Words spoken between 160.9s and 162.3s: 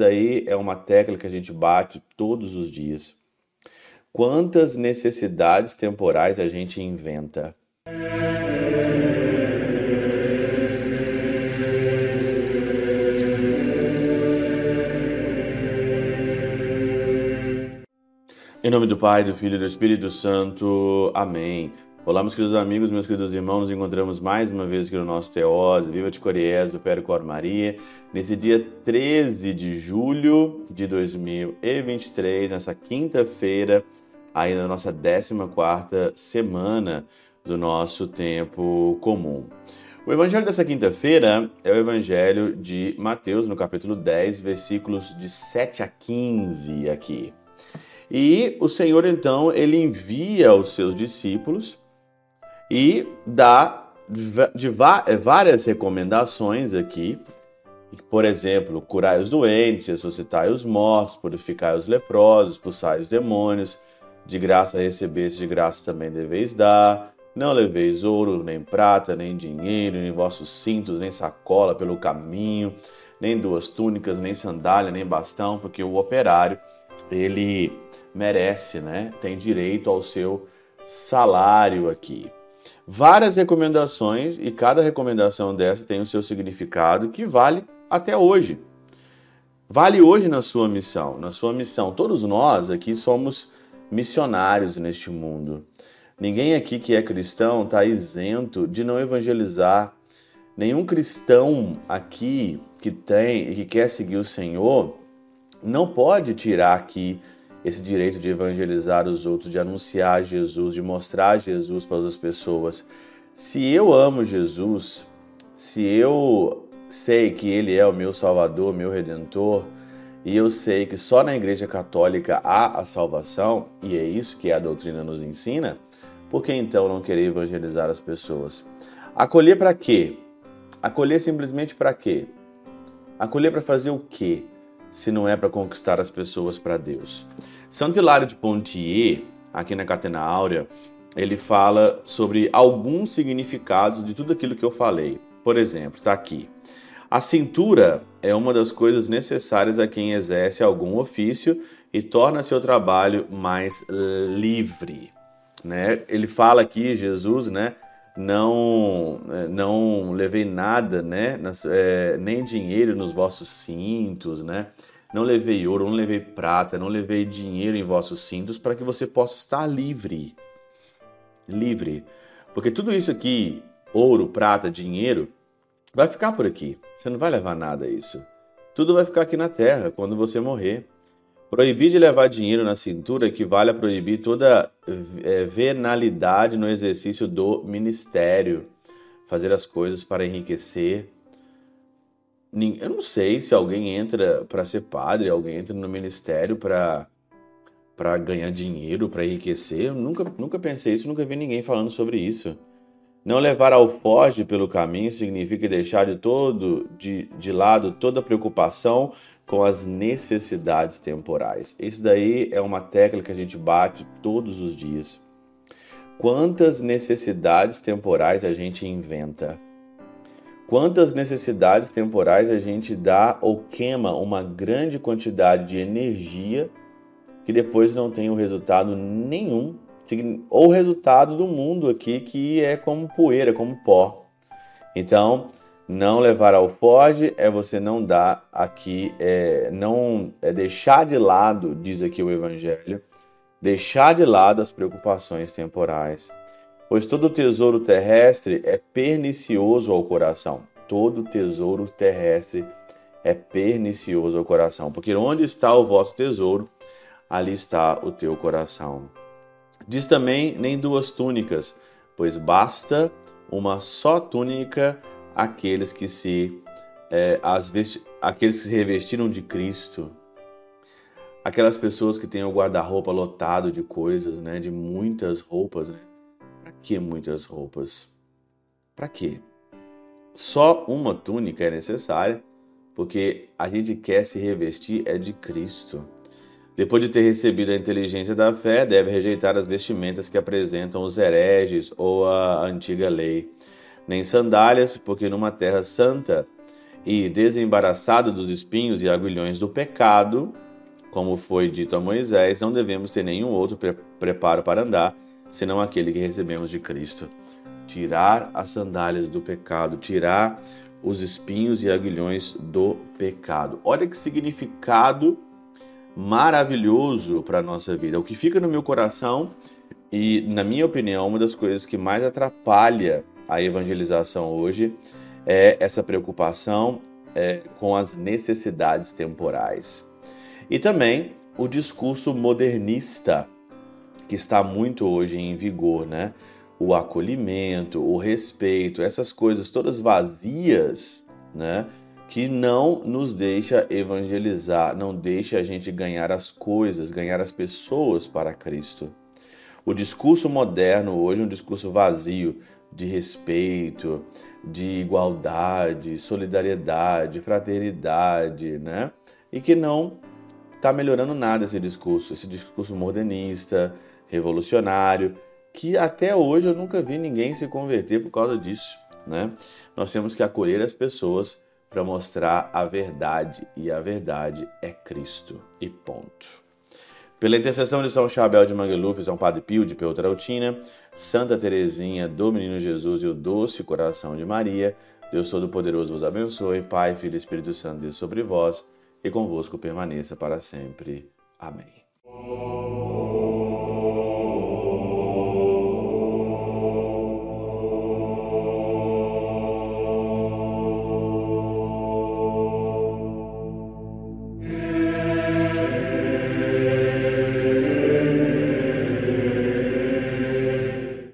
né? É,